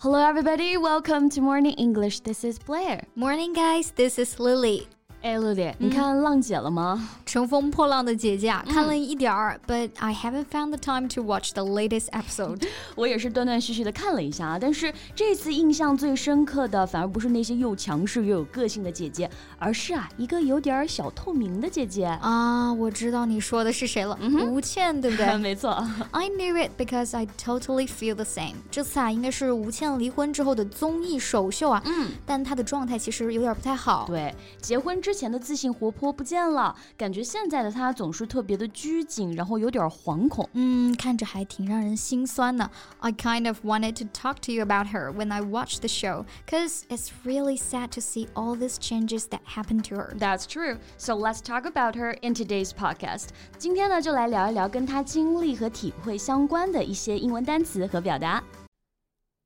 [0.00, 0.76] Hello, everybody.
[0.76, 2.20] Welcome to Morning English.
[2.20, 3.04] This is Blair.
[3.16, 3.92] Morning, guys.
[3.94, 4.86] This is Lily.
[5.22, 7.08] 哎，陆姐，你看浪姐了吗？
[7.29, 12.67] 乘风破浪的姐姐啊，看了一点儿，but I haven't found the time to watch the latest episode。
[12.95, 22.73] 我也是断断续续的看了一下啊，但是这次印象最深刻的反而不是那些又强势又有个性的姐姐，而是啊一个有点小透明的姐姐啊。
[22.73, 25.31] 我知道你说的是谁了，嗯吴倩，对不对？
[25.37, 25.69] 没错。
[26.09, 28.55] I knew it because I totally feel the same。
[28.71, 34.05] 这次啊，应该是吴倩离婚之后的综艺首秀啊，嗯，但她的状态其实有点不太好。
[34.07, 34.99] 对，结婚。
[34.99, 40.48] 之前的自信活泼不见了，感觉现在的她总是特别的拘谨，然后有点惶恐。
[40.52, 42.70] 嗯，看着还挺让人心酸的。
[43.00, 46.82] I kind of wanted to talk to you about her when I watched the show, cause
[46.88, 50.16] it's really sad to see all these changes that happened to her.
[50.18, 50.78] That's true.
[50.96, 53.28] So let's talk about her in today's podcast.
[53.58, 58.42] 今天呢，就来聊一聊跟她经历和体会相关的一些英文单词和表达。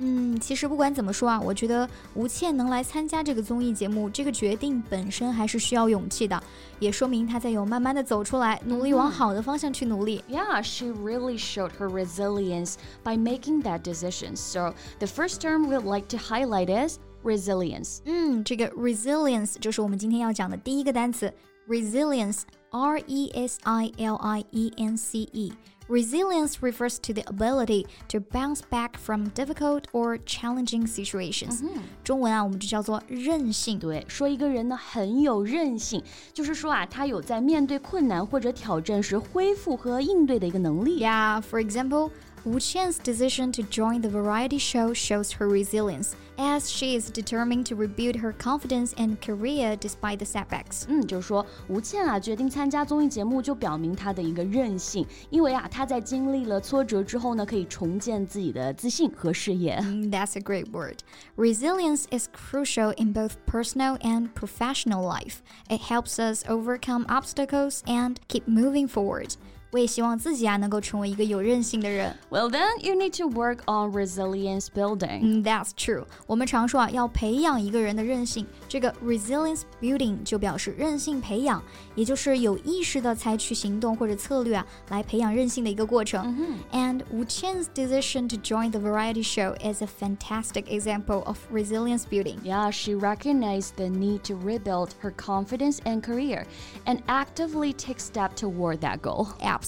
[0.00, 6.40] 嗯，其实不管怎么说啊，我觉得吴倩能来参加这个综艺节目，这个决定本身还是需要勇气的，
[6.78, 10.22] 也说明她在有慢慢的走出来，努力往好的方向去努力。
[10.28, 14.36] Yeah, she really showed her resilience by making that decision.
[14.36, 17.98] So the first term we'd like to highlight is resilience.
[18.04, 21.34] 嗯，这个 resilience 就是我们今天要讲的第一个单词，
[21.68, 25.52] resilience，R E S I L I E N C E。
[25.88, 31.62] Resilience refers to the ability to bounce back from difficult or challenging situations。
[32.04, 33.78] 中文啊，我们就叫做韧性。
[33.78, 36.02] 对，说一个人呢很有韧性，
[36.34, 41.02] 就是说啊，他有在面对困难或者挑战时恢复和应对的一个能力。
[41.02, 42.10] Yeah, for example.
[42.44, 47.66] Wu Qian's decision to join the variety show shows her resilience, as she is determined
[47.66, 50.86] to rebuild her confidence and career despite the setbacks.
[50.88, 59.76] 嗯，就是说吴倩啊决定参加综艺节目，就表明她的一个韧性，因为啊她在经历了挫折之后呢，可以重建自己的自信和事业。
[59.82, 60.98] Mm, that's a great word.
[61.36, 65.38] Resilience is crucial in both personal and professional life.
[65.68, 69.34] It helps us overcome obstacles and keep moving forward.
[69.72, 72.16] 我也希望自己啊能够成为一个有韧性的人。
[72.30, 75.20] Well, then you need to work on resilience building.
[75.20, 76.06] 嗯，That's true.
[76.26, 81.62] 我们常说啊，要培养一个人的韧性，这个 resilience building 就表示韧性培养，
[81.94, 86.34] 也就是有意识的采取行动或者策略啊，来培养韧性的一个过程。
[86.72, 92.38] And Wu Qian's decision to join the variety show is a fantastic example of resilience building.
[92.42, 96.46] Yeah, she recognized the need to rebuild her confidence and career,
[96.86, 99.28] and actively take steps toward that goal.
[99.40, 99.58] Absolutely.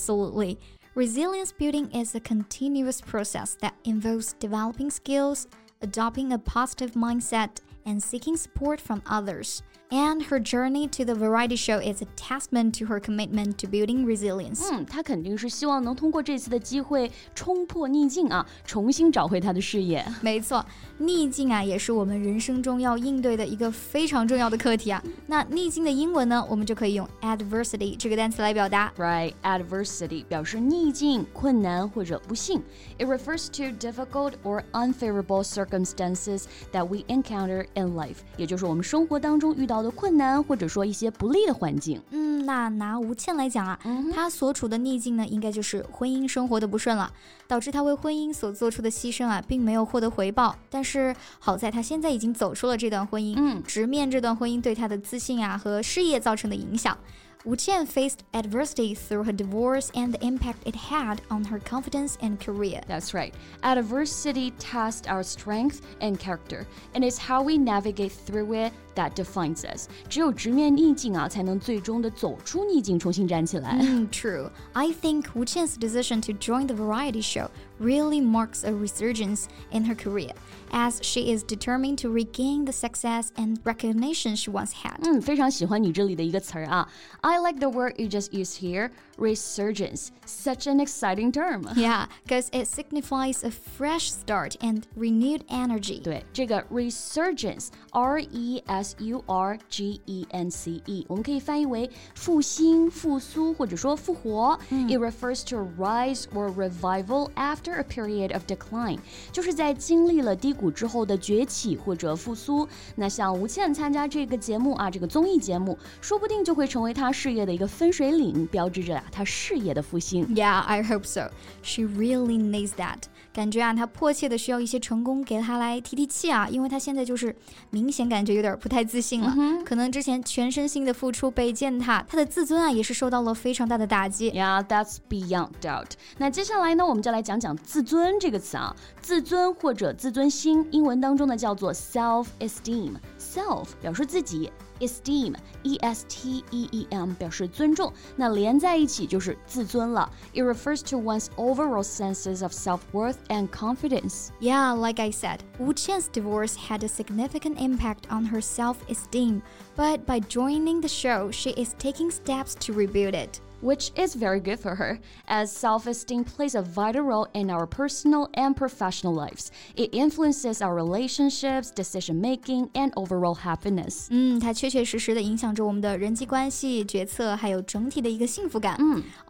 [0.95, 5.47] Resilience building is a continuous process that involves developing skills,
[5.81, 9.60] adopting a positive mindset, and seeking support from others.
[9.92, 14.04] And her journey to the variety show is a testament to her commitment to building
[14.04, 14.60] resilience.
[14.70, 20.06] 嗯，她肯定是希望能通过这次的机会冲破逆境啊，重新找回她的事业。
[20.20, 20.64] 没错，
[20.98, 25.02] 逆境啊，也是我们人生中要应对的一个非常重要的课题啊。
[25.26, 28.92] 那逆境的英文呢，我们就可以用 adversity 这个单词来表达。
[28.96, 32.62] Right, adversity 表示逆境、困难或者不幸。
[32.96, 42.01] It refers to difficult or unfavorable circumstances that we encounter in life，也就是我们生活当中遇到的困难或者说一些不利的环境。
[42.11, 43.79] 嗯，那拿吴倩来讲啊，
[44.13, 47.11] 她所处的逆境呢，应该就是婚姻生活的不顺了，
[47.47, 50.55] 导致她为婚姻所做出的牺牲啊，并没有获得回报。
[50.69, 56.97] 但是好在她现在已经走出了这段婚姻，嗯，直面这段婚姻对她的自信啊和事业造成的影响。
[57.46, 62.38] Wu Qian faced adversity through her divorce and the impact it had on her confidence and
[62.38, 62.82] career.
[62.86, 63.32] That's right.
[63.62, 69.64] Adversity tests our strength and character, and it's how we navigate through it that defines
[69.64, 69.88] us.
[70.10, 73.72] 只有直面逆境啊，才能最终的走出逆境，重新站起来。
[73.72, 74.50] Mm, true.
[74.74, 79.84] I think Wu Qian's decision to join the variety show really marks a resurgence in
[79.84, 80.32] her career,
[80.70, 84.98] as she is determined to regain the success and recognition she once had.
[85.02, 86.88] 嗯，非常喜欢你这里的一个词儿啊。
[87.22, 90.10] I like the word you just used here, resurgence.
[90.24, 91.62] Such an exciting term.
[91.76, 96.00] Yeah, because it signifies a fresh start and renewed energy.
[96.02, 104.58] 对，这个 resurgence, R E S U R G E N C E，我们可以翻译为复兴、复苏或者说复活。
[104.70, 108.98] It refers to a rise or revival after after a period of decline，
[109.32, 112.66] 就是在经历了低谷之后的崛起或者复苏。
[112.96, 120.25] 那像吴倩参加这个节目啊，这个综艺节目，说不定就会成为她事业的一个分水岭，标志着啊 她事业的复兴。
[120.35, 121.31] Yeah, I hope so.
[121.63, 122.97] She really needs that.
[123.33, 127.35] 感觉啊，她迫切的需要一些成功给她来提提气啊，因为她现在就是
[127.69, 129.35] 明显感觉有点不太自信了，
[129.65, 134.31] 可能之前全身心的付出被践踏，她的自尊啊也是受到了非常大的打击。
[134.31, 135.91] Yeah, that's beyond doubt.
[136.17, 142.93] 那接下来呢，我们就来讲讲自尊这个词啊，自尊或者自尊心，英文当中呢叫做 self-esteem。
[143.19, 144.49] self 表示自己。
[144.80, 150.10] esteem e s t e e m 表示尊重，那连在一起就是自尊了。
[150.32, 154.30] It refers to one's overall senses of self-worth and confidence.
[154.40, 159.42] Yeah, like I said, Wu Qian's divorce had a significant impact on her self-esteem,
[159.76, 164.39] but by joining the show, she is taking steps to rebuild it which is very
[164.39, 169.13] good for her, as self esteem plays a vital role in our personal and professional
[169.13, 169.51] lives.
[169.75, 174.09] It influences our relationships, decision making, and overall happiness.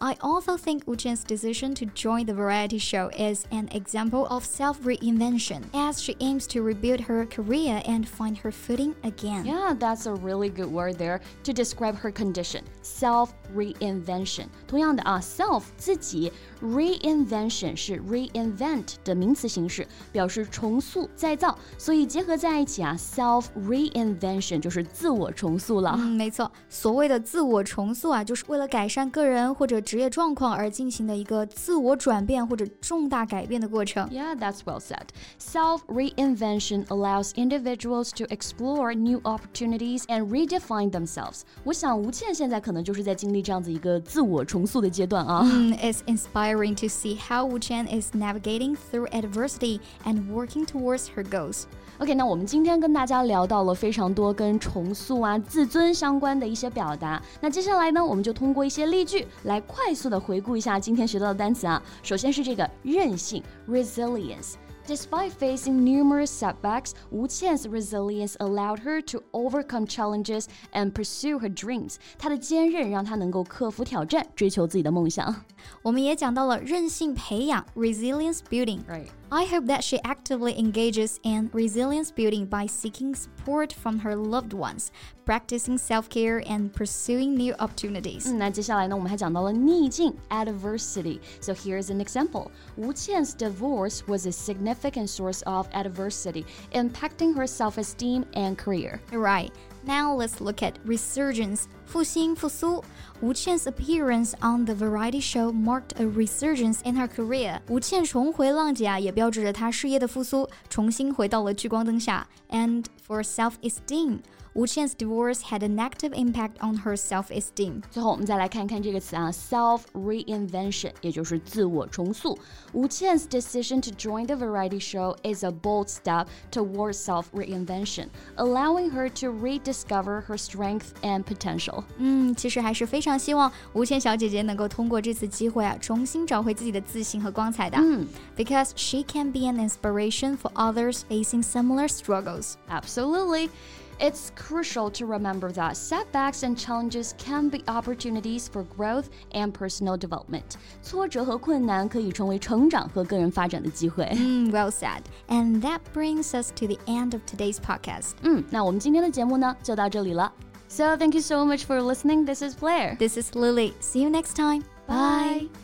[0.01, 4.43] i also think Wu Qian's decision to join the variety show is an example of
[4.45, 9.45] self reinvention, as she aims to rebuild her career and find her footing again.
[9.45, 14.46] Yeah, that's a really good word there to describe her condition self reinvention reinvention。
[14.66, 16.32] 同样的啊，self 自己，
[16.62, 25.94] reinvention 是 reinvent 的名词形式，表示重塑、再造，所以结合在一起啊，self reinvention 就是自我重塑了。
[25.96, 34.08] 嗯，没错，所谓的自我重塑啊，就是为了改善个人或者职业状况而进行的一个自我转变或者重大改变的过程。
[34.10, 35.08] Yeah, that's well said.
[35.38, 41.42] Self reinvention allows individuals to explore new opportunities and redefine themselves.
[41.64, 44.00] 我想吴倩现在可能就是在经历这样子一个。
[44.05, 45.41] 自我重塑的阶段啊。
[45.43, 51.63] 嗯，It's inspiring to see how Wu Chen is navigating through adversity and working towards her goals.
[51.97, 57.21] OK，那我们今天跟大家聊到了非常多跟重塑啊、自尊相关的一些表达。
[57.39, 61.81] 那接下来呢，我们就通过一些例句来快速的回顾一下今天学到的单词啊。
[62.03, 64.55] 首先是这个韧性 （resilience）。
[64.86, 71.96] Despite facing numerous setbacks, Wu Qian's resilience allowed her to overcome challenges and pursue her dreams.
[72.18, 75.44] 她的坚韧让她能够克服挑战，追求自己的梦想。
[75.82, 79.06] 我们也讲到了韧性培养 （resilience building）。Right.
[79.34, 84.52] I hope that she actively engages in resilience building by seeking support from her loved
[84.52, 84.90] ones,
[85.24, 88.28] practicing self care, and pursuing new opportunities.
[88.28, 91.20] 嗯，那接下来呢，我们还讲到了逆境 adversity.
[91.40, 92.50] So here's an example.
[92.76, 98.98] Wu Qian's divorce was a significant source of adversity, impacting her self esteem and career.
[99.12, 99.52] Right.
[99.84, 101.62] Now let's look at resurgence.
[101.86, 102.84] 复兴复苏.
[103.22, 107.60] Wu Qian's appearance on the variety show marked a resurgence in her career.
[107.68, 112.26] 吴倩重回浪姐啊，也标志着她事业的复苏，重新回到了聚光灯下。
[112.50, 114.18] And for self-esteem.
[114.54, 117.82] Wu Qian's divorce had a negative impact on her self-esteem.
[117.88, 122.36] 最后我们再来看看这个词啊，self reinvention，也就是自我重塑。
[122.74, 128.90] Wu Qian's decision to join the variety show is a bold step towards self reinvention, allowing
[128.90, 131.84] her to rediscover her strength and potential.
[131.98, 137.78] 嗯，其实还是非常希望吴倩小姐姐能够通过这次机会啊，重新找回自己的自信和光彩的。
[137.78, 138.04] 嗯，
[138.36, 142.54] because she can be an inspiration for others facing similar struggles.
[142.68, 143.48] Absolutely.
[143.98, 149.98] It's crucial to remember that setbacks and challenges can be opportunities for growth and personal
[149.98, 150.56] development.
[150.82, 154.08] 挫折和困难可以成为成长和个人发展的机会。
[154.16, 155.02] 嗯，Well said.
[155.28, 158.12] And that brings us to the end of today's podcast.
[158.22, 160.32] 嗯，那我们今天的节目呢就到这里了。
[160.68, 162.24] So thank you so much for listening.
[162.24, 162.96] This is Blair.
[162.96, 163.74] This is Lily.
[163.80, 164.62] See you next time.
[164.86, 165.63] Bye.